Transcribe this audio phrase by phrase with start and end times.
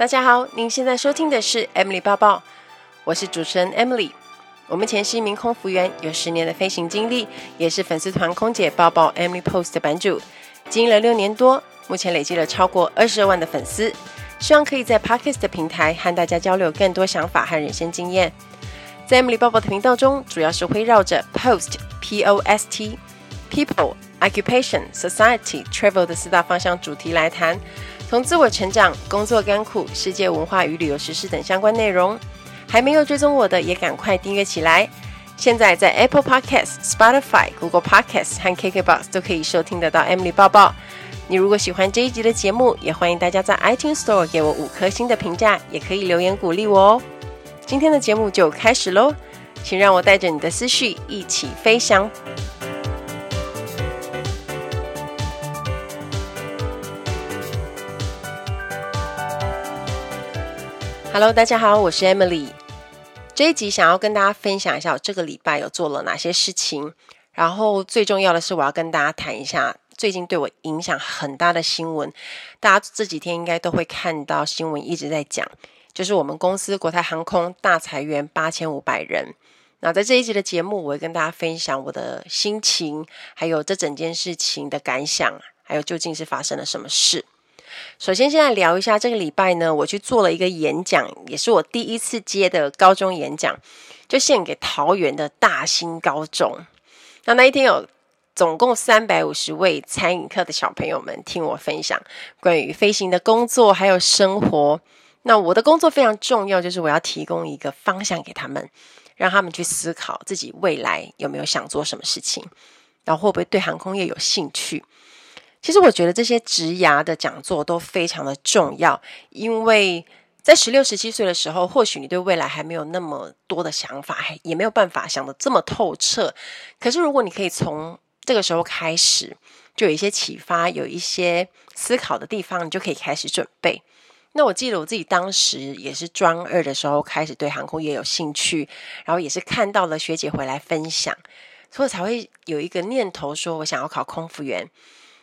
[0.00, 2.42] 大家好，您现在收听的是 Emily 抱抱，
[3.04, 4.10] 我是主持人 Emily。
[4.66, 10.18] 我目前是一名空服员，有十年的飞行经历，也是粉丝团空姐抱抱 Emily Post 的版主，
[10.70, 13.92] 经营了六年多，目前累积了超过二十二万的粉丝。
[14.38, 18.32] 希望可以在 Podcast 的平台和大家交流更多想法和人生经验。
[19.06, 22.98] 在 Emily 抱抱的频道中，主要是围绕着 Post P O S T
[23.50, 27.60] People Occupation Society Travel 的四大方向主题来谈。
[28.10, 32.18] 从自我成长、工作甘苦、世界文化与旅游时事等相关内容，
[32.68, 34.90] 还没有追踪我的也赶快订阅起来。
[35.36, 40.74] 现在在 Apple Podcasts、Spotify、Google Podcasts 和 KKBox 都可以收听得到 Emily 报报。
[41.28, 47.02] 你如果喜欢这一集的节目，也欢迎大家在 iTunes Store 给我五颗星的评价，也可以留言鼓励我哦。
[47.64, 49.14] 今天的节目就开始喽，
[49.62, 52.10] 请让我带着你的思绪一起飞翔。
[61.12, 62.46] Hello，大家好，我是 Emily。
[63.34, 66.94] 这一集想要跟大家分享一下我这个礼拜有做了哪些事情，
[67.32, 72.12] 然后最重要的是我要跟大家谈一下最近对我影响很大的新闻。
[72.60, 75.44] 大家这几天应该都会看到新闻一直在讲，
[75.92, 79.34] 就是我们公司国泰航空大裁员八千五百人。
[79.80, 87.24] 那在这一集的节目，我会跟大家分享我的心情，还有这整件事情的感想，还有究竟是发生了什么事。
[87.98, 93.58] 首先，现在聊一下这个礼拜呢，我去做了一个演讲，也是我第一次接的高中演讲，
[94.08, 96.58] 就献给桃园的大新高中。
[97.24, 97.86] 那那一天有
[98.34, 102.00] 总共三百五十位餐饮课的小朋友们听我分享
[102.40, 104.80] 关于飞行的工作还有生活。
[105.22, 108.70] 那我的工作非常重要，就是我要提供一个方向给他们，
[109.16, 112.42] 让他们去思考自己未来有没有想做什么事情，
[113.04, 114.82] 然后会不会对航空业有兴趣。
[115.62, 120.04] 其实我觉得这些职涯的讲座都非常的重要，因为
[120.42, 126.34] 在十六、十七岁的时候，或许你对未来还没有那么多的想法，也没有办法想得这么透彻。
[126.78, 129.36] 可是如果你可以从这个时候开始，
[129.76, 133.82] 就有一些启发，有一些思考的地方，你就可以开始准备。
[134.32, 138.66] 那我记得我自己当时也是专二的时候开始对航空业有兴趣，
[139.04, 141.14] 然后也是看到了学姐回来分享，
[141.70, 144.70] 所以才会有一个念头说我想要考空服员。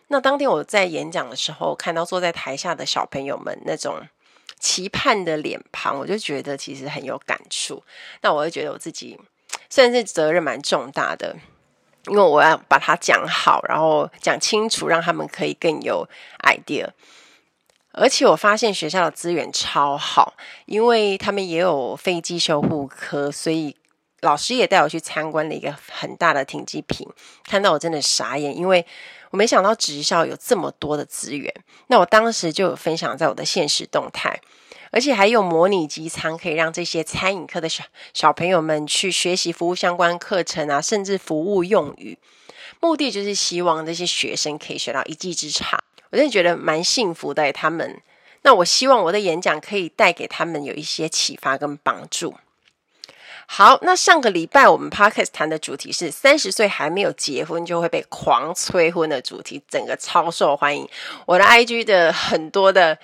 [0.10, 4.02] 那当天我在演讲的时候，看到坐在台下的小朋友们那种
[4.58, 7.84] 期盼的脸庞，我就觉得其实很有感触。
[8.22, 9.20] 那我就觉得我自己
[9.70, 11.36] 虽然是责任蛮重大的，
[12.06, 16.08] 因为我要把它讲好，然后讲清楚，让他们可以更有
[16.44, 16.88] idea。
[17.92, 20.36] 而且我发现学校的资源超好，
[20.68, 23.76] 因为他们也有飞机修护科，所以
[24.22, 27.06] 老师也带我去参观了一个很大的停机坪，
[27.44, 28.86] 看到我真的傻眼，因为。
[29.32, 31.54] 我没想到职校有这么多的资源，
[31.88, 34.40] 那我当时就有分享在我的现实动态，
[34.92, 37.84] 而且还有模拟机舱，可以让这些餐饮课的小
[38.14, 42.18] 小朋友们去学习服务相关课程啊，甚至服务用语，
[42.80, 45.84] 目的就是希望这些学生可以学到一技之长。
[46.10, 48.02] 我真的觉得蛮幸福的，他们。
[48.44, 52.36] 那我希望我的演讲可以带给他们有一些启发跟帮助。
[53.50, 60.88] 好，那上个礼拜我们 Podcast 谈的主题是三十岁还没有结婚就会被狂催婚的主题，整个超受欢迎。
[61.26, 63.00] 我的 IG 的很多的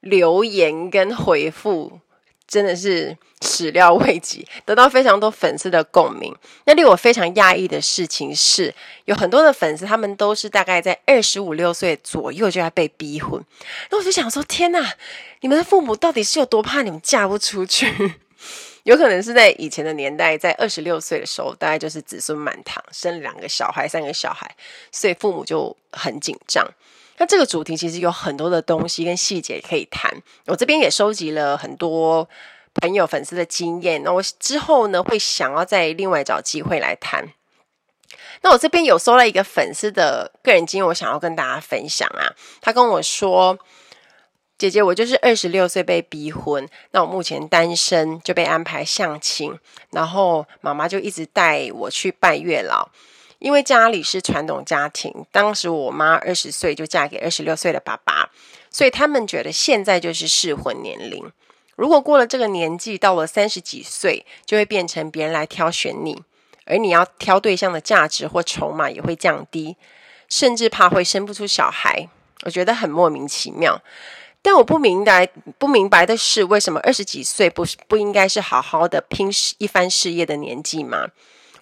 [0.00, 2.00] 留言跟回复
[2.46, 6.34] 真的是始料未及，得到非常多粉丝的共鸣。
[6.64, 8.72] 那令我非常讶异的事情是，
[9.06, 13.44] 有很多的粉丝他们都是大概在二十五六岁左右就要被逼婚。
[13.90, 14.92] 那我就想说，天呐，
[15.40, 18.14] 你们的父母到底是有多怕你们嫁不出去？
[18.84, 24.54] 有可能是在以前的年代，在二十六岁的时候，大概就是子孙满堂，生两个小孩、三个小孩，
[24.92, 26.66] 所以父母就很紧张。
[27.16, 30.12] 那这个主题其实有很多的东西跟细节可以谈，
[30.46, 32.28] 我这边也收集了很多
[32.74, 34.02] 朋友、粉丝的经验。
[34.02, 37.32] 那我之后呢，会想要再另外找机会来谈。
[38.42, 42.28] 那我这边有收到一个粉丝的个人经验，我想要跟大家分享啊。
[42.60, 43.58] 他跟我说。
[44.56, 49.58] 姐姐，我就是二十六岁被逼婚，那我目前单身，就被安排相亲，
[49.90, 52.88] 然后妈妈就一直带我去拜月老，
[53.40, 58.30] 因为家里是传统家庭，当时我妈二十岁就嫁给二十六岁的爸爸，
[58.70, 61.32] 所以他们觉得现在就是适婚年龄，
[61.74, 66.22] 如果过了这个年纪，到了三十几岁，就会变成别人来挑选你，
[66.64, 69.76] 而你要挑对象的价值或筹码也会降低，
[70.28, 72.08] 甚至怕会生不出小孩，
[72.44, 73.82] 我觉得很莫名其妙。
[74.44, 75.26] 但我不明白，
[75.56, 81.08] 不明白的是，为什么二十几岁不是不应该是好好的拼一番事业的年纪吗？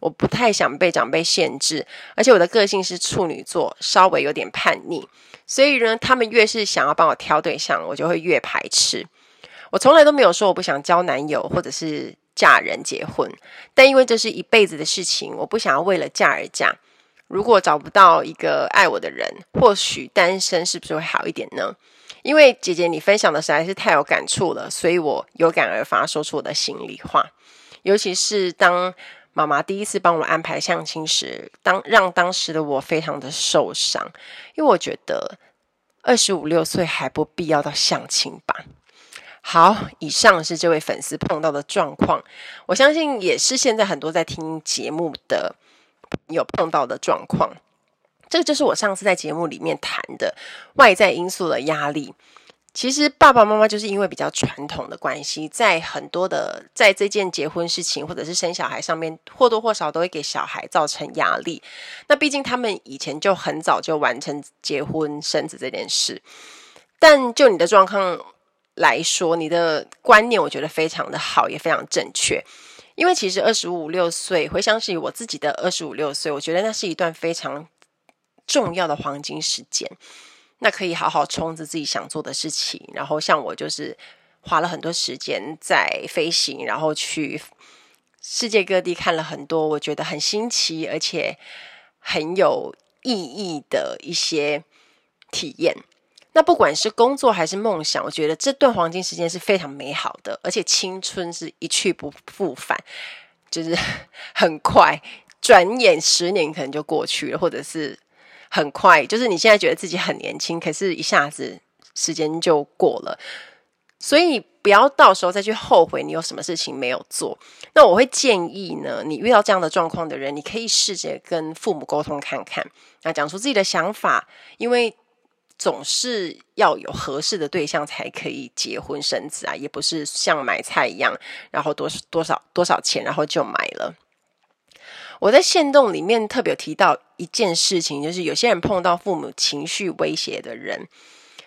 [0.00, 1.86] 我不太想被长辈限制，
[2.16, 5.06] 而且我的个性是处女座，稍微有点叛逆，
[5.46, 9.06] 所以呢，他们越是想要帮我挑对象，我就会越排斥。
[9.70, 13.32] 我从来都没有说我不想交男友或者是嫁人结婚，
[13.74, 16.74] 但因为这是一辈子的事情，我不想要为了嫁而嫁。
[17.28, 21.76] 如果找不到一个爱我的人，或许单身是不是会好一点呢？
[22.22, 27.26] 因为姐姐你分享的实在是太有感触了，所以我有感而发，说出我的心里话。
[27.82, 28.94] 尤其是当
[29.32, 34.10] 妈妈第一次帮我安排相亲时，当让当时的我非常的受伤，
[34.54, 35.38] 因为我觉得
[36.02, 38.64] 二十五六岁还不必要到相亲吧。
[39.40, 42.22] 好，以上是这位粉丝碰到的状况，
[42.66, 45.56] 我相信也是现在很多在听节目的。
[46.28, 47.56] 有碰到的状况，
[48.32, 50.34] 这个就是我上次在节目里面谈的
[50.76, 52.14] 外在因素的压力。
[52.72, 61.62] 其实爸爸妈妈就是因为比较传统的关系，在很多的在这件结婚事情或者是生小孩上面，或多或少都会给小孩造成压力。
[62.08, 66.22] 那毕竟他们以前就很早就完成结婚生子这件事，
[66.98, 68.18] 但就你的状况
[68.76, 72.42] 来说，你的观念我觉得非常的好，也非常正确。
[72.94, 77.68] 因为其实二十五六岁，回想起我自己的二十五六岁，我觉得那是一段非常
[78.46, 79.90] 重要的黄金时间。
[80.58, 83.98] 那可以好好冲着自己想做的事情，然后像我就是
[84.40, 87.42] 花了很多时间在飞行，然后去
[88.20, 91.36] 世界各地看了很多我觉得很新奇而且
[91.98, 92.72] 很有
[93.02, 94.62] 意义的一些
[95.32, 95.76] 体验。
[96.34, 102.78] 那不管是工作还是梦想，我觉得这段黄金时间是非常美好的，而且青春是一去不复返，
[103.50, 103.76] 就是
[104.32, 105.02] 很快，
[105.40, 107.98] 转眼十年可能就过去了，或者是
[108.54, 111.58] 很快，就是你现在觉得自己很年轻，可是一下子
[111.94, 113.18] 时间就过了，
[113.98, 117.38] 所以不要到时候再去后悔你有什么事情没有做。
[117.74, 122.70] 那我会建议呢，你遇到这样的状况的人，你可以试着跟父母沟通看看，
[123.04, 124.28] 那讲出自己的想法，
[124.58, 124.94] 因为。
[125.58, 131.16] 总是要有合适的对象才可以结婚生子啊，也不是像买菜一样，
[131.52, 133.94] 然后多多少多少钱，然后就买了。
[135.20, 140.88] 我在线动里面特别有提到一件事情，就是有些人碰到父母情绪威胁的人，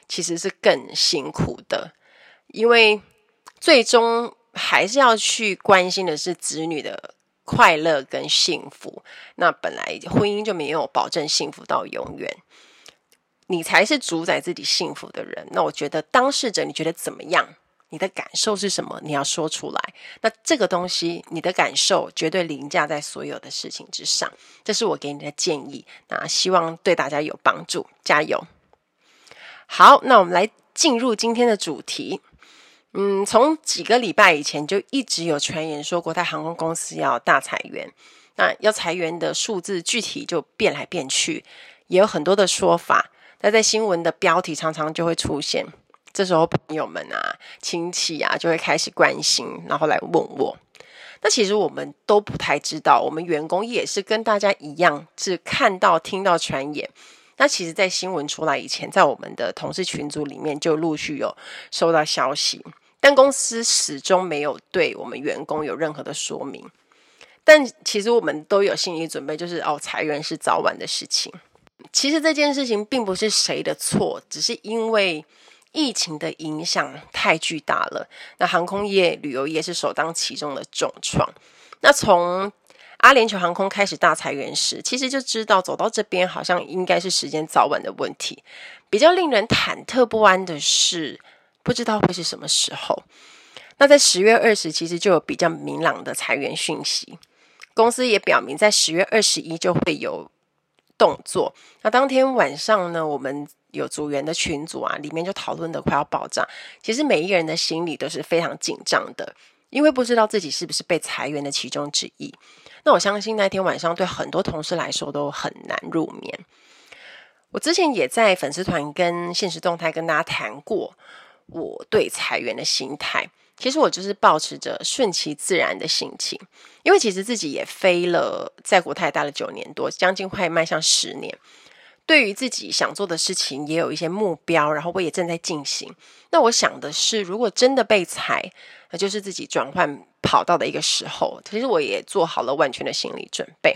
[0.07, 1.94] 其实是更辛苦的，
[2.48, 3.01] 因为
[3.60, 9.04] 最终还是要去关心的是子女的快乐跟幸福。
[9.36, 12.38] 那本来婚姻就没有保证幸福到永远。
[13.48, 15.48] 你才是主宰自己幸福的人。
[15.51, 17.54] 那我觉得当事者，你觉得怎么样？
[17.95, 19.00] 你的感受是什么？
[19.01, 19.94] 你要说出来。
[20.19, 24.30] 那这个东西，你的感受绝对凌驾在所有的事情之上。
[24.65, 25.86] 这是我给你的建议。
[26.09, 28.45] 那希望对大家有帮助，加油。
[29.65, 32.19] 好，那我们来进入今天的主题。
[32.92, 37.89] 嗯，从几个礼拜以前就一直有传言说国泰航空公司要大裁员。
[38.36, 41.45] 那要裁员的数字具体就变来变去，
[41.88, 43.09] 也有很多的说法。
[43.39, 45.65] 那在新闻的标题常常就会出现，
[46.15, 50.57] 这时候朋友们啊、亲戚啊就会开始关心，然后来问我。
[51.21, 56.89] 那其实我们都不太知道，我们员工也是跟大家一样，是看到、听到传言。
[57.38, 61.35] 那其实，在新闻出来以前，在我们的同事群组里面就陆续有
[61.69, 62.63] 收到消息，
[63.01, 66.65] 但公司始终没有对我们员工有任何的说明。
[67.44, 71.29] 但其实我们都有心理准备，就是哦，裁员是早晚的事情。
[71.91, 75.23] 其实这件事情并不是谁的错，只是因为
[75.75, 78.07] 疫情的影响太巨大了。
[78.38, 81.29] 那航空业、旅游业是首当其冲的重创。
[81.82, 82.51] 那从
[83.00, 88.41] 阿联酋航空开始大裁员时，其实就知道走到这边好像应该是时间早晚的问题。
[88.89, 91.20] 比较令人忐忑不安的是，
[91.62, 93.03] 不知道会是什么时候。
[93.77, 97.20] 那在十月二十，其实就有比较明朗的裁员讯息，
[97.74, 100.32] 公司也表明在十月二十一就会有。
[100.98, 101.54] 动作。
[101.82, 106.48] 那当天晚上呢，我们有组员的群组啊，里面就讨论的快要爆炸。
[106.82, 109.36] 其实每一个人的心里都是非常紧张的，
[109.70, 112.34] 因为不知道自己是不是被裁员的其中之一。
[112.84, 116.40] 那我相信那天晚上对很多同事来说都很难入眠。
[117.52, 120.96] 我之前也在粉丝团跟现实动态跟大家谈过
[121.48, 123.30] 我对裁员的心态。
[123.57, 126.39] 其实我就是抱持着顺其自然的心情，
[126.83, 131.38] 因为其实自己也飞了，在国泰待了九年多，将近快迈向十年。
[132.05, 135.91] 对于自己想做的事情，也有一些目标，然后我也正在进行。
[136.29, 138.51] 那我想的是，如果真的被裁，
[138.91, 141.41] 那就是自己转换跑道的一个时候。
[141.50, 143.75] 其实我也做好了万全的心理准备。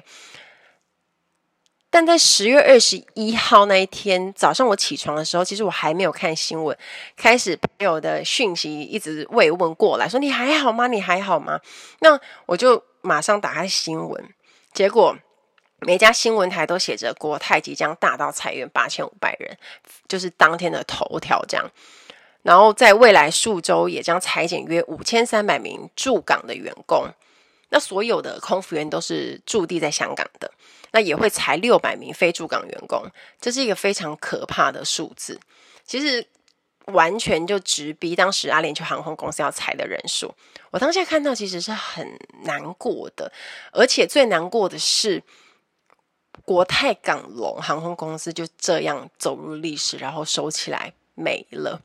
[1.92, 6.78] 但在十月二十一号那一天早上，我起床的时候，其实我还没有看新闻。
[7.18, 10.86] 开始朋友的讯息一直慰问过来说：“你还好吗？
[10.86, 11.60] 你还好吗？”
[12.02, 14.30] 那我就马上打开新闻，
[14.72, 15.16] 结果
[15.80, 19.58] 每家新闻台都写着国泰即将大刀裁员八千五百人，
[20.08, 21.68] 就是当天的头条这样。
[22.44, 27.08] 然后在未来数周也将裁减约五千三百名驻港的员工。
[27.72, 30.52] 那所有的空服员都是驻地在香港的，
[30.92, 33.04] 那也会裁六百名非驻港员工，
[33.40, 35.40] 这是一个非常可怕的数字。
[35.86, 36.26] 其实
[36.86, 40.34] 完全就直逼当时阿联酋航空公司要裁的人数。
[40.72, 43.32] 我当下看到其实是很难过的，
[43.72, 45.22] 而且最难过的是
[46.44, 51.82] 国泰港龙航空公司就这样走入历史，然后收起来没了。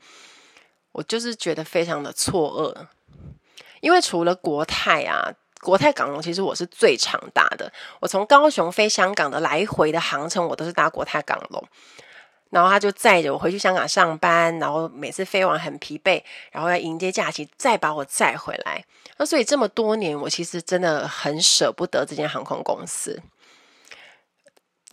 [0.93, 2.87] 我就是觉得非常的错愕，
[3.81, 5.35] 因为除了国泰啊。
[5.65, 11.67] 国泰港龙其实我是最常搭的，我从高雄飞香港的来回的航程，我都是搭国泰港龙，
[12.51, 18.85] 然后他就载着我回去香港上班，然后每次飞完很疲惫，然后要迎接假期，再把我载回来。
[19.17, 23.19] 那所以这么多年，我其实真的很舍不得这间航空公司。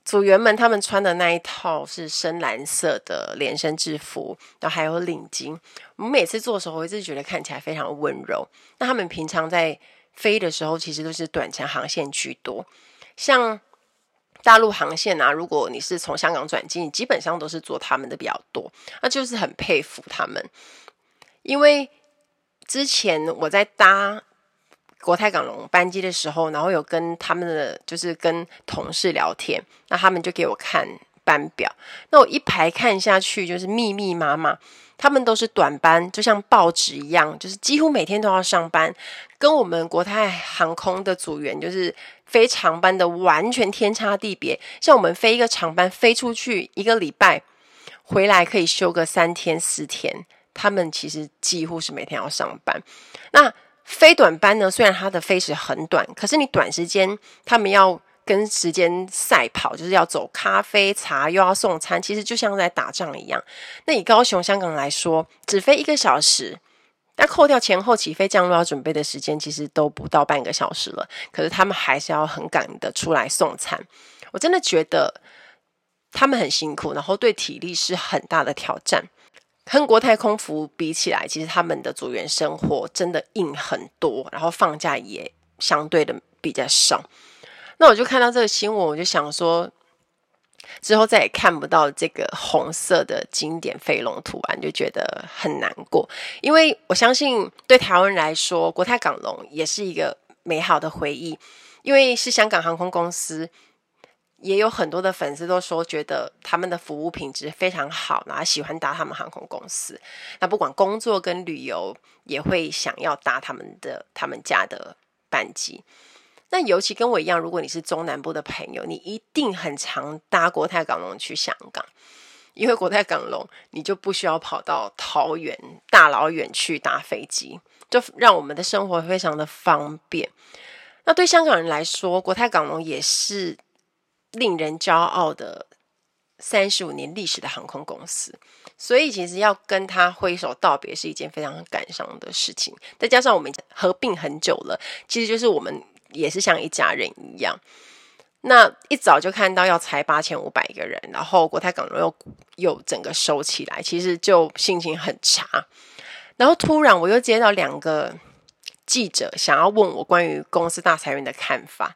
[0.04, 5.56] 组员们他们穿的那一套是深蓝色的连身制服，然后还有领巾。
[5.96, 8.48] 我们每次坐的时候，我一直觉得看起来非常温柔。
[8.78, 9.78] 那他们平常在
[10.14, 12.66] 飞的时候，其实都是短程航线居多。
[13.16, 13.60] 像
[14.42, 18.72] 大陆航线啊，如果你是从香港转机，你基本上都是坐他们的比较多。
[19.00, 20.44] 那就是很佩服他们，
[21.42, 21.88] 因为
[22.66, 24.22] 之前我在搭
[25.00, 30.88] 国泰港龙班机的时候，然后有跟他们的就是跟同事聊天，那他们就给我看
[31.24, 31.74] 班表。
[32.10, 34.58] 那我一排看下去，就是密密麻麻。
[35.02, 38.94] 他们都是短班，就像报纸一样，就是几乎每天都要上班，
[39.36, 41.92] 跟我们国泰航空的组员就是
[42.24, 44.60] 飞长班的完全天差地别。
[44.80, 47.42] 像我们飞一个长班，飞出去一个礼拜，
[48.04, 52.80] 回来可以休个三天四天，他们其实几乎是每天要上班。
[53.32, 54.70] 那飞短班呢？
[54.70, 58.00] 虽然它的飞时很短，可是你短时间他们要。
[58.24, 63.42] 跟时间赛跑，就是要走咖啡茶，又要送餐，其实就像在打仗一样。
[63.86, 66.58] 那以高雄、香港来说，只飞一个小时，
[67.16, 71.08] 那扣掉前后起飞、降落要准备的时间，其实都不到半个小时了。
[71.30, 73.78] 可是他们还是要很赶的出来送餐。
[74.30, 75.20] 我真的觉得
[76.12, 79.04] 他们很辛苦，然后对体力是很大的挑战。
[79.64, 87.08] 跟国泰空服比起来，其实他们的组员生活真的硬很多，然后放假也相对的比较少。
[87.82, 89.68] 那我就看到这个新闻，我就想说，
[90.80, 96.08] 之后再也看不到这个红色的经典飞龙图案，就觉得很难过。
[96.42, 101.36] 因为我相信，对台湾人来说，国泰港龙也是一个美好的回忆，
[101.82, 103.50] 因为是香港航空公司，
[104.36, 110.00] 也有很多的粉丝都说，觉得他们的服务品质非常好，然后喜欢搭他们航空公司。
[110.38, 114.96] 那不管工作跟旅游，也会想要搭他们的他们家的
[115.28, 115.82] 班机。
[116.52, 121.82] 那尤其跟我一样，如果你是中南部的朋友，你一定很常搭国泰港龙去香港，
[122.52, 130.28] 因为国泰港龙你就不需要跑到桃园大老远去搭飞机，就让我们的生活非常的方便。
[131.04, 133.56] 那对香港人来说，国泰港龙也是
[134.32, 135.66] 令人骄傲的
[136.38, 138.38] 三十五年历史的航空公司，
[138.76, 142.76] 所以其实要跟他挥手道别是一件非常感伤的事情。
[142.98, 144.78] 再加上我们合并很久了，
[145.08, 145.82] 其实就是我们。
[146.12, 147.58] 也是像一家人一样，
[148.42, 152.14] 那一早就看到要裁八千五百个人，然后国泰港龙又
[152.56, 155.46] 又整个收起来，其实就心情很差。
[156.36, 158.12] 然后突然我又接到两个
[158.86, 161.94] 记者想要问我关于公司大裁员的看法，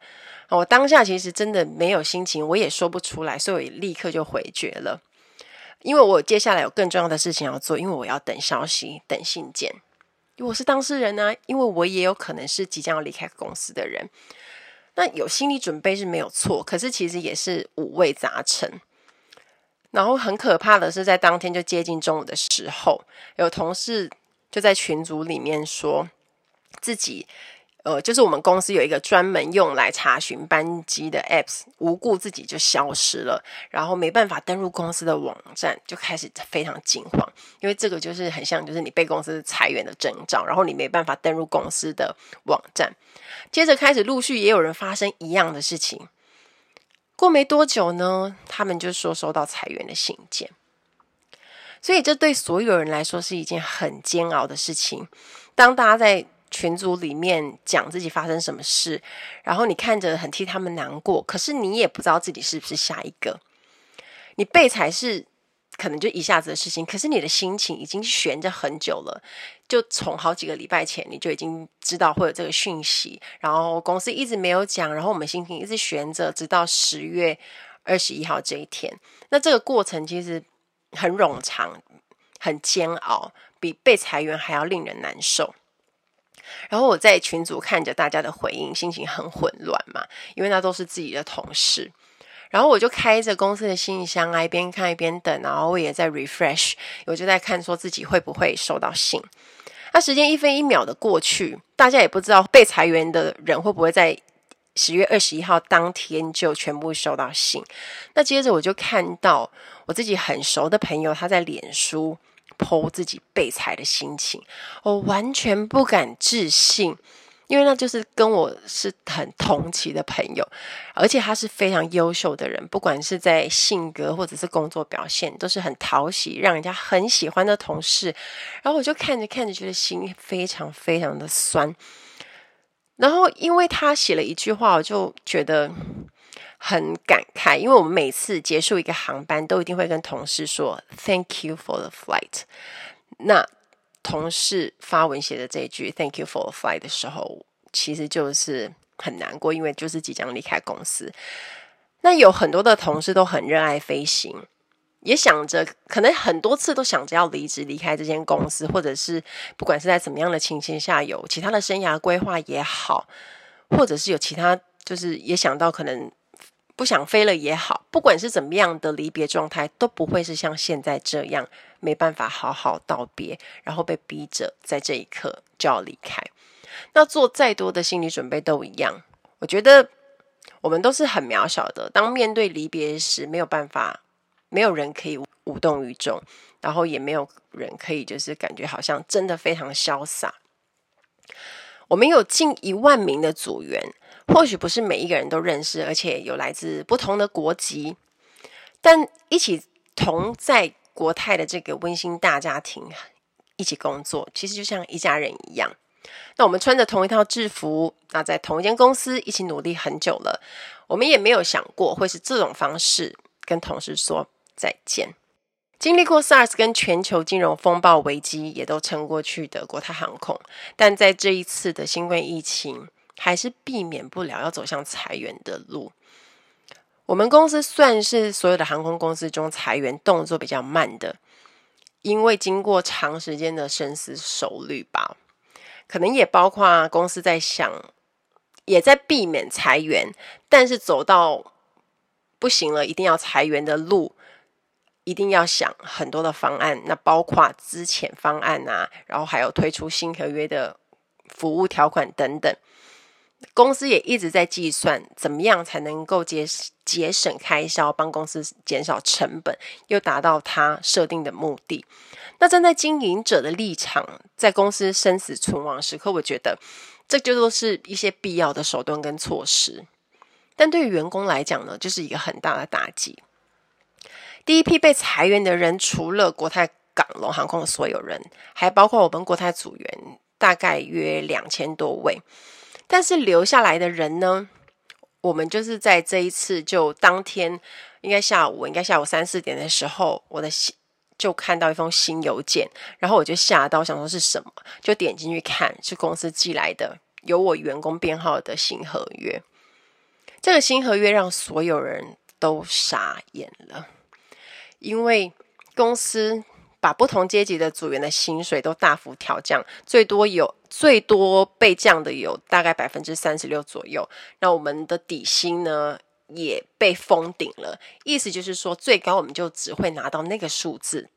[0.51, 5.01] 我当下其实真的没有心情，我也说不出来，所以我立刻就回绝了，
[5.83, 9.75] 因为我接下来有更重要的事情要做，因为我要等消息，等信件。
[10.39, 14.09] 我是当事人呢、啊，因为我也有可能是即将要离开公司的人，
[14.95, 18.81] 那有心理准备是没有错，可是其实也是五味杂陈。
[19.93, 23.05] 然后很可怕的是，在当天就接近中午的时候，
[23.37, 24.11] 有同事
[24.51, 26.09] 就在群组里面说
[26.81, 27.27] 自己。
[27.87, 33.41] 呃，就是我们公司有一个专门用来查询班机的 apps，无故自己就消失了，
[33.71, 42.17] 然后没办法登入公司的网站，就开始非常惊慌，因为这个就是很像，就是你被公司裁员的征兆，然后你没办法登入公司的
[42.47, 42.93] 网站，
[43.53, 46.09] 接着开始陆续也有人发生一样的事情，
[47.15, 50.51] 过没多久呢，他们就说收到裁员的信件，
[51.81, 55.07] 所以这对所有人来说是一件很煎熬的事情，
[55.55, 56.27] 当大家在。
[56.51, 59.03] 群组里面讲自己发生什么事，
[59.43, 63.41] 然后你看着很替他们难过，可是你也不知道自己是不是下一个。
[64.37, 65.27] 你被裁是
[65.77, 69.23] 可能就一下子的事情，可是你的心情已经悬着很久了。
[69.69, 77.39] 就从好几个礼拜前你就已经知道会有这个讯息，然后公司一直没有讲，然后我们心情一直悬着，直到十月
[77.83, 78.97] 二十一号这一天。
[79.31, 80.43] 那这个过程其实
[80.93, 81.83] 很冗长，
[82.39, 83.33] 很煎熬。
[83.59, 85.55] 比被裁员还要令人难受。
[86.69, 91.91] 然后我在群组看着大家的回应，心情很混乱嘛，因为那都是自己的同事。
[92.49, 96.75] 然后我就开着公司的信箱啊，一边看一边等，然后我也在 refresh，
[97.05, 99.21] 我就在看说自己会不会收到信。
[99.93, 104.17] 那时间一分一秒的过去，大家也不知道被裁员的人会不会在
[104.77, 107.63] 十月二十一号当天就全部收到信。
[108.15, 109.51] 那接着我就看到
[109.87, 112.17] 我自己很熟的朋友他在脸书
[112.59, 114.43] 剖自己被裁的心情，
[114.83, 116.97] 我完全不敢置信。
[117.49, 120.45] 因为那就是跟我是很同期的朋友，
[120.95, 128.13] 而且他是非常优秀的人，不管是在性格或者是工作表现，都是很讨喜，让人家很喜欢的同事。
[128.65, 131.73] 然后我就看着看着，觉得心非常非常的酸。
[132.97, 135.71] 然后因为他写了一句话，我就觉得
[136.59, 142.43] 很感慨，因为我们每次结束一个航班，都一定会跟同事说 “Thank you for the flight”。
[143.19, 143.47] 那
[144.03, 151.13] 同事发文写的这一句 “Thank you for the flight” 的时候，其实就是很难过，因为就是即将离开公司。
[152.01, 154.45] 那有很多的同事都很热爱飞行，
[155.01, 159.23] 也想着可能很多次都想着要离职离开这间公司，或者是
[159.57, 163.09] 不管是在怎么样的情形下有其他的生涯规划也好，
[163.71, 166.11] 或者是有其他就是也想到可能。
[166.77, 171.49] 不想飞了也好，不管是怎么样的离别状态，都不会是像现在这样
[171.81, 176.23] 没办法好好道别，然后被逼着在这一刻就要离开。
[176.93, 179.03] 那做再多的心理准备都一样，
[179.39, 179.89] 我觉得
[180.61, 181.89] 我们都是很渺小的。
[181.89, 184.03] 当面对离别时，没有办法，
[184.51, 186.21] 没有人可以无动于衷，
[186.61, 190.35] 然后也没有人可以就是感觉好像真的非常潇洒。
[191.89, 193.95] 我们有近一万名的组员。
[194.33, 197.97] 或许不是每一个人都认识，而且有来自不同的国籍，
[198.81, 199.63] 但一起
[199.95, 202.87] 同在国泰的这个温馨大家庭
[203.57, 205.73] 一起工作，其实就像一家人一样。
[206.37, 210.41] 那我们穿着同一套制服，那在同一间公司一起努力很久了，
[210.87, 215.15] 我们也没有想过会是这种方式跟同事说再见。
[215.79, 220.39] 经历过 SARS 跟全球金融风暴危机，也都撑过去的国泰航空，
[220.75, 222.89] 但在这一次的新冠疫情。
[223.19, 225.93] 还是避免不了要走向裁员的路。
[227.07, 231.17] 我们公司算是所有的航空公司中裁员动作比较慢的，
[232.03, 235.17] 因为经过长时间的深思熟虑吧，
[235.87, 237.73] 可能也包括公司在想，
[238.65, 240.13] 也在避免裁员，
[240.49, 241.53] 但是走到
[242.41, 244.17] 不行了，一定要裁员的路，
[245.05, 250.77] 一定要想很多的方案，那包括资遣方案啊，然后还有推出新合约的
[251.29, 252.53] 服务条款等等。
[253.53, 256.47] 公司也一直在计算怎么样才能够节
[256.85, 259.57] 节省开销，帮公司减少成本，
[259.89, 261.85] 又达到他设定的目的。
[262.39, 266.59] 那站在经营者的立场，在公司生死存亡时刻，我觉得
[267.07, 269.85] 这就都是一些必要的手段跟措施。
[270.55, 273.23] 但对于员工来讲呢，就是一个很大的打击。
[274.47, 278.23] 第一批被裁员的人，除了国泰港龙航空的所有人，
[278.55, 282.23] 还包括我们国泰组员，大概约两千多位。
[282.87, 284.49] 但是留下来的人呢？
[285.23, 287.61] 我们就是在这一次就当天，
[288.03, 290.75] 应该下午，应该下午三四点的时候，我的新
[291.19, 292.69] 就看到一封新邮件，
[292.99, 299.43] 然后我就吓到，想说是什么，就点进去看，是公司寄来的有我员工编号的新合约。
[300.41, 303.89] 这个新合约让所有人都傻眼了，
[304.79, 305.33] 因为
[305.75, 306.45] 公司。
[306.79, 314.07] 把不同阶级的组员的薪水都大幅调降，最多有最多被降的有大概百分之三十六左右。
[314.41, 321.09] 那我们的底薪呢也被封顶了，意思就是说最高我们就只会拿到那个数字。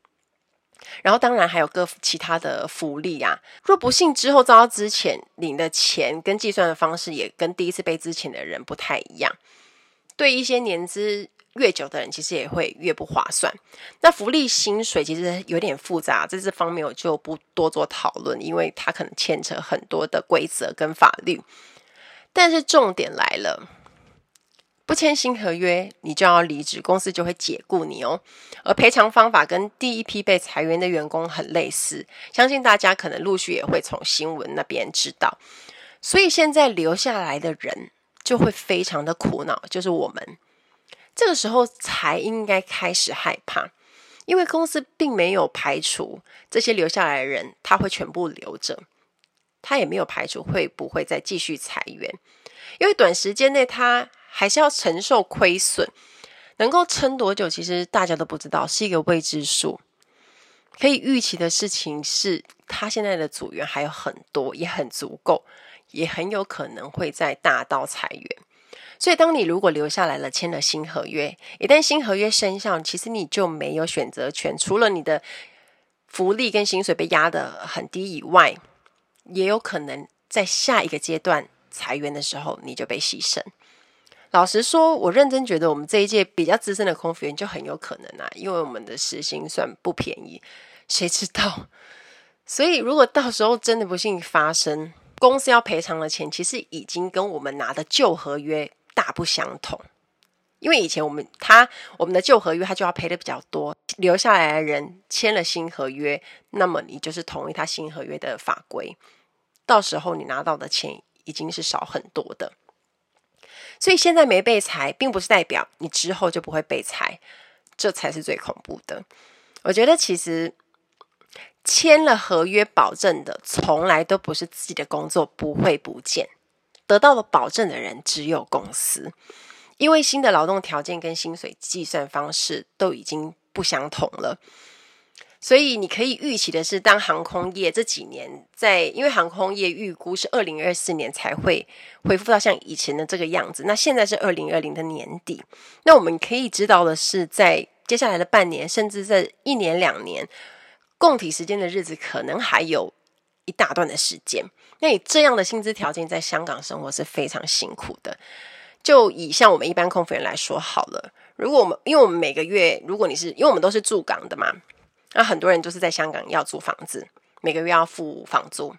[1.02, 9.30] 然后当然还有各其他的福利啊，若不幸之后遭到资遣，领的钱跟计算的方式也跟第一次被资遣的人不太一样。
[10.16, 11.28] 对一些年资。
[11.54, 13.52] 越久的人其实也会越不划算。
[14.00, 21.40] 那福利薪水其实有点复杂，在这方面我就不多做讨论，因为它可能牵扯很多的规则跟法律。
[22.32, 23.68] 但是重点来了，
[24.86, 28.20] 不签新合约，你就要离职，公司就会解雇你哦。
[28.62, 35.38] 而赔偿方法跟第一批被裁员的员工很类似，相信大家可能陆续也会从新闻那边知道。
[36.00, 37.90] 所以现在留下来的人
[38.22, 40.38] 就会非常的苦恼，就是我们。
[41.20, 43.72] 这个时候才应该开始害怕，
[44.24, 48.82] 因为公司并没有排除这些留下来的人他会全部留着，
[49.60, 52.10] 他也没有排除会不会再继续裁员，
[52.78, 55.86] 因为短时间内他还是要承受亏损，
[56.56, 59.78] 能够撑多久，其实大家都不知道，是一个未知数。
[60.78, 65.44] 可以预期的事情是，他现在的组员还有很多，也很足够，
[65.90, 68.26] 也很有可能会在大刀裁员。
[69.00, 75.22] 所以，当你如果留下来了，签了新合约，一旦新合约生效，其实你就没有选择权，除了你的
[76.06, 78.54] 福利跟薪水被压得很低以外，
[79.24, 83.40] 也有可能在下一个阶段裁员的时候，你就被牺牲。
[84.32, 90.42] 老实说，我认真觉得我们这一届比较资深的空服员就很有可能啊，因为我们的时薪算不便宜，
[90.88, 91.68] 谁知道？
[92.44, 98.70] 所以，如果到时候真的不幸发生，公司要赔偿的钱，其实已经跟我们拿的旧合约。
[99.00, 99.80] 大不相同，
[100.58, 108.94] 因为以前我们他我们的旧合约他就要赔的比较多，留下来的人签了新合约，那么你就是同意他新合约的法规，
[109.64, 112.52] 到时候你拿到的钱已经是少很多的。
[113.78, 117.18] 所以现在没被裁，并不是代表你之后就不会被裁，
[117.78, 119.02] 这才是最恐怖的。
[119.62, 120.52] 我觉得其实
[121.64, 126.28] 签了合约保证的，从来都不是自己的工作不会不见。
[126.90, 129.12] 得到了保证的人只有公司，
[129.76, 134.40] 因为新的劳动条件跟薪水计算方式都已经不相同了，
[135.40, 141.64] 所以你可以预期的是，当航空业这几年在，因为航空业预估是二零二四年才会
[142.02, 145.40] 恢复到像以前的这个样子，那现在是二零二零的年底，
[145.84, 150.28] 那我们可以知道的是，在接下来的半年，甚至在一年两年，
[150.98, 152.92] 供体时间的日子可能还有
[153.44, 154.44] 一大段的时间。
[154.80, 158.18] 那你这样的薪资条件在香港生活是非常辛苦的。
[158.82, 164.50] 就以像我们一般空服员来说好了，如果我们因为我们每个月，如果你是因为我们都是住港的嘛，
[165.12, 167.06] 那很多人就是在香港要租房子，
[167.42, 168.74] 每个月要付房租，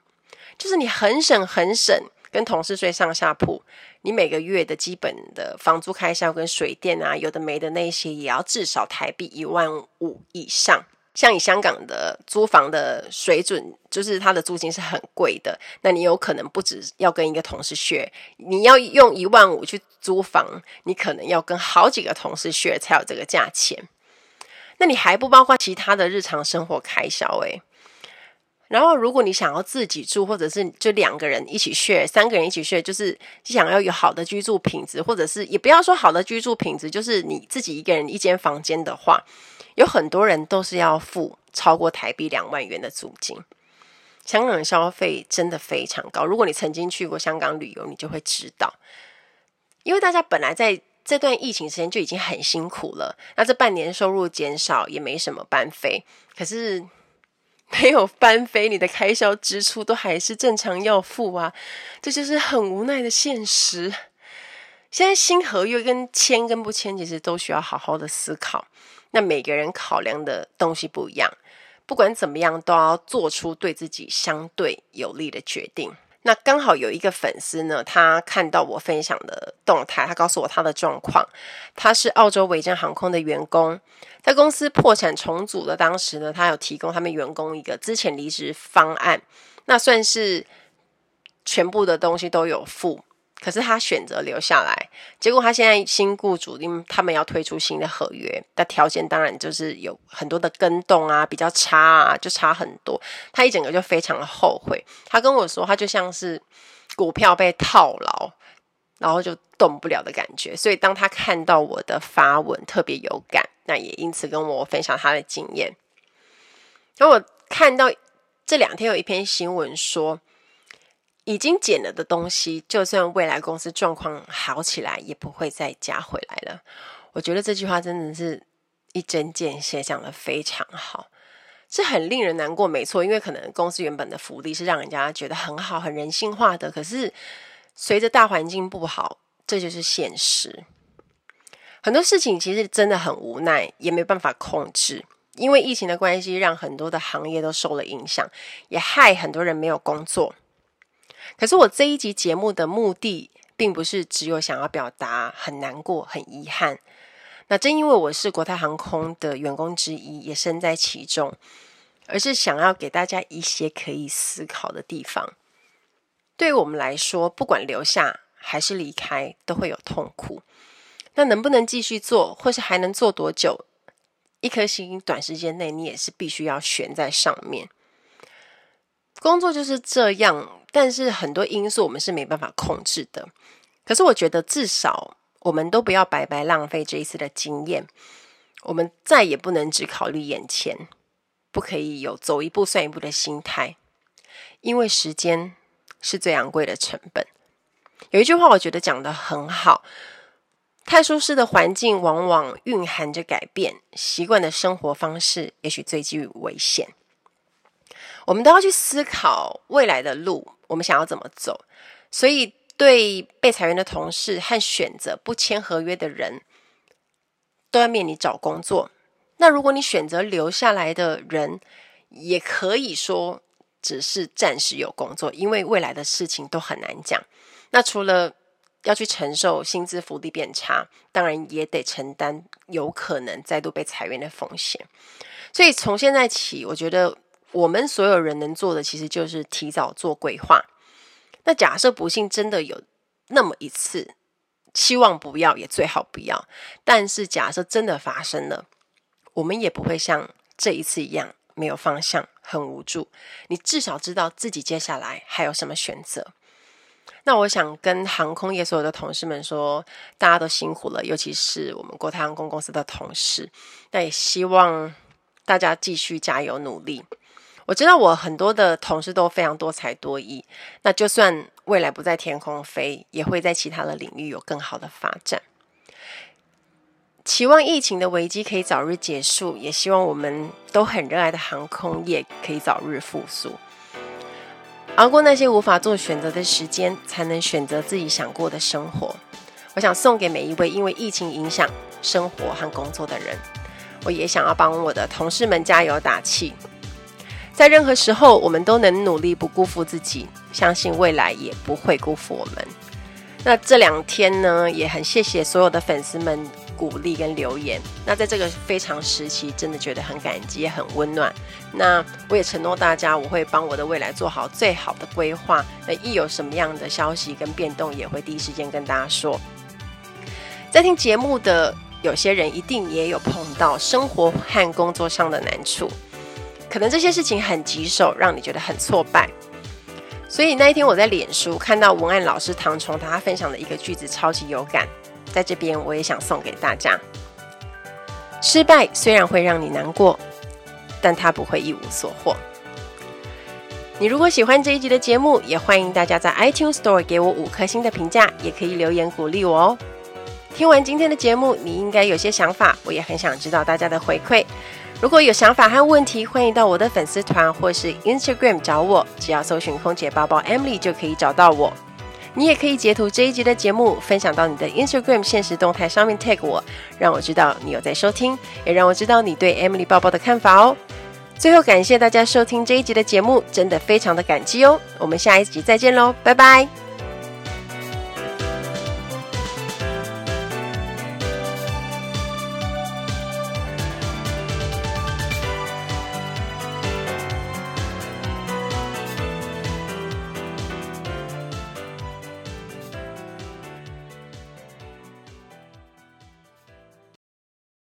[0.57, 1.95] 就是你很省很省，
[2.31, 3.61] 跟同事睡上下铺，
[4.01, 10.83] 你每个月的基本的房租开销跟水电啊，有的没的那些，也要至少台币一万五以上。
[11.21, 15.55] 像以香港的租房的水准，就是它的租金是很贵的。
[15.81, 23.87] 那你有可能不止要跟一个同事学你要用一万五去租房，你可能要跟好几个同事学才有这个价钱。
[24.79, 27.61] 那你还不包括其他的日常生活开销诶。
[28.71, 39.23] 然后如果你想要自己住，或者是就两个人一起睡三个人一起睡就是想要有好的居住品质，或者是也不要说好的居住品质，就是你自己一个人一间房间的话。
[39.75, 43.37] 有很多人都是要付超过台币两万元的租金，
[44.25, 46.25] 香港的消费真的非常高。
[46.25, 48.73] 如果你曾经去过香港旅游，你就会知道，
[49.83, 56.03] 因为大家本来在这段疫情时间就已经很辛苦了，那这半年收入减少也没什么班费，
[56.37, 56.83] 可是
[57.71, 61.53] 没有翻飞，你的开销支出都还是正常要付啊，
[62.01, 63.93] 这就是很无奈的现实。
[64.89, 68.67] 现在新合约跟签跟不签，其实都需要好好的思考。
[69.11, 71.31] 那每个人考量的东西不一样，
[71.85, 75.93] 不管怎么样，都要做出对自己相对有利的决定。
[76.23, 81.27] 那刚好有一个粉丝呢，他看到我分享的动态，他告诉我他的状况。
[81.75, 83.79] 他是澳洲维珍航空的员工，
[84.21, 89.21] 在公司破产重组的当时呢，他有提供他们员工一个资前离职方案，
[89.65, 90.45] 那算是
[91.43, 93.03] 全部的东西都有付。
[93.43, 103.01] 可是他选择留下来，结果他现在新雇主，因他们要推出新的合约，那条件当然就是有很多的跟动啊，比较差啊，就差很多。
[103.33, 104.85] 他一整个就非常的后悔。
[105.07, 106.39] 他跟我说，他就像是
[106.95, 108.31] 股票被套牢，
[108.99, 110.55] 然后就动不了的感觉。
[110.55, 115.75] 所以当他看到我的发文，特别有感，那也因此跟我分享他的经验。
[116.95, 117.91] 然后我看到
[118.45, 120.21] 这两天有一篇新闻说。
[121.23, 126.61] 已经减了的东西，就算未来公司状况好起来，也不会再加回来了。
[127.13, 128.41] 我觉得这句话真的是
[128.93, 131.07] 一针见血，讲得非常好，
[131.69, 133.03] 是很令人难过，没错。
[133.03, 137.13] 因为可能公司原本的福利是让人家觉得很好、很人性化的，可是
[137.75, 140.63] 随着大环境不好，这就是现实。
[141.83, 145.05] 很多事情其实真的很无奈，也没办法控制。
[145.35, 148.29] 因为疫情的关系，让很多的行业都受了影响，
[148.67, 150.35] 也害很多人没有工作。
[151.37, 156.79] 可是我这一集节目的目的，并不是只有想要表达很难过、很遗憾。
[157.47, 161.33] 那正因为我是国泰航空的员工之一，也身在其中，
[162.07, 165.33] 而是想要给大家一些可以思考的地方。
[166.37, 170.41] 对于我们来说，不管留下还是离开，都会有痛苦。
[171.15, 173.65] 那能不能继续做，或是还能做多久？
[174.39, 177.69] 一颗心短时间内，你也是必须要悬在上面。
[179.21, 183.29] 工作就是这样，但是很多因素我们是没办法控制的。
[183.85, 187.85] 可是我觉得，至少我们都不要白白浪费这一次的经验。
[188.63, 190.87] 我们再也不能只考虑眼前，
[191.51, 193.77] 不可以有走一步算一步的心态，
[194.61, 195.55] 因为时间
[196.01, 197.27] 是最昂贵的成本。
[198.09, 199.83] 有一句话我觉得讲得很好：
[200.83, 206.95] 太舒适的环境往往蕴含着改变，习惯的生活方式也许最具危险。
[208.25, 211.65] 我们都要去思考未来的路，我们想要怎么走。
[212.11, 216.41] 所以，对被裁员的同事和选择不签合约的人，
[217.69, 218.91] 都要面临找工作。
[219.37, 221.59] 那如果你选择留下来的人，
[222.09, 223.41] 也可以说
[223.81, 227.21] 只是暂时有工作，因为未来的事情都很难讲。
[227.71, 228.33] 那除了
[228.83, 234.85] 要去承受薪资福利变差，当然也得承担有可能再度被裁员的风险。
[235.53, 237.17] 所以从现在起，我觉得
[237.51, 240.63] 我们所有人能做的，其实就是提早做规划。
[241.43, 242.81] 那假设不幸真的有
[243.27, 244.13] 那么一次，
[244.73, 246.47] 期望不要，也最好不要。
[246.83, 248.65] 但是假设真的发生了。
[249.35, 253.07] 我们也不会像这一次一样没有方向，很无助。
[253.47, 256.33] 你至少知道自己接下来还有什么选择。
[257.23, 259.85] 那我想跟航空业所有的同事们说，
[260.17, 263.49] 大家都辛苦了，尤其是我们国泰航空公司的同事。
[263.91, 264.93] 那也希望
[265.45, 267.01] 大家继续加油努力。
[267.71, 270.43] 我知道我很多的同事都非常多才多艺，
[270.81, 275.41] 那就算未来不在天空飞，也会在其他的领域有更好的发展。
[277.23, 283.55] 期望疫情的危机可以早日结束，也希望我们都很热爱的航空业可以早日复苏。
[284.97, 289.15] 熬过那些无法做选择的时间，才能选择自己想过的生活。
[289.75, 291.69] 我想送给每一位因为疫情影响
[292.01, 293.39] 生活和工作的人，
[294.03, 296.51] 我也想要帮我的同事们加油打气。
[297.61, 302.67] 在任何时候，我们都能努力，不辜负自己，相信未来也不会辜负我们。
[303.43, 306.43] 那这两天呢，也很谢谢所有的粉丝们。
[306.75, 311.31] 鼓励跟留言，那在这个非常时期，真的觉得很感激，很温暖。
[311.71, 315.63] 那我也承诺大家，我会帮我的未来做好最好的规划。
[315.85, 319.39] 那一有什么样的消息跟变动，也会第一时间跟大家说。
[320.71, 321.71] 在听节目的
[322.01, 325.87] 有些人，一定也有碰到生活和工作上的难处，
[326.71, 329.29] 可能这些事情很棘手，让你觉得很挫败。
[330.29, 334.87] 所以那一天我在脸书看到文案老师唐崇他分享的一个句子，超级有感。
[335.33, 336.97] 在这边，我也想送给大家：
[338.41, 340.17] 失败虽然会让你难过，
[341.01, 342.35] 但它不会一无所获。
[343.99, 349.77] 你如果喜欢这一集的节目，也欢迎大家在 iTunes Store 给我五颗星的评价，也可以留言鼓励我哦。
[350.55, 354.43] 听完今天的节目，你应该有些想法，我也很想知道大家的回馈。
[355.01, 361.73] 如果有想法和问题，欢迎到我的粉丝团或是 Instagram 找我，只要搜寻“空姐包包 Emily” 就可以找到我。
[362.35, 366.63] 你也可以截图这一集的节目，分享到你的 Instagram 现实动态上面 tag 我，
[366.99, 370.77] 让我知道你有在收听，也让我知道你对 Emily 包包的看法哦。
[371.35, 374.79] 最后感谢大家收听这一集的节目，真的非常的感激哦。
[374.99, 376.80] 我们下一集再见喽，拜拜。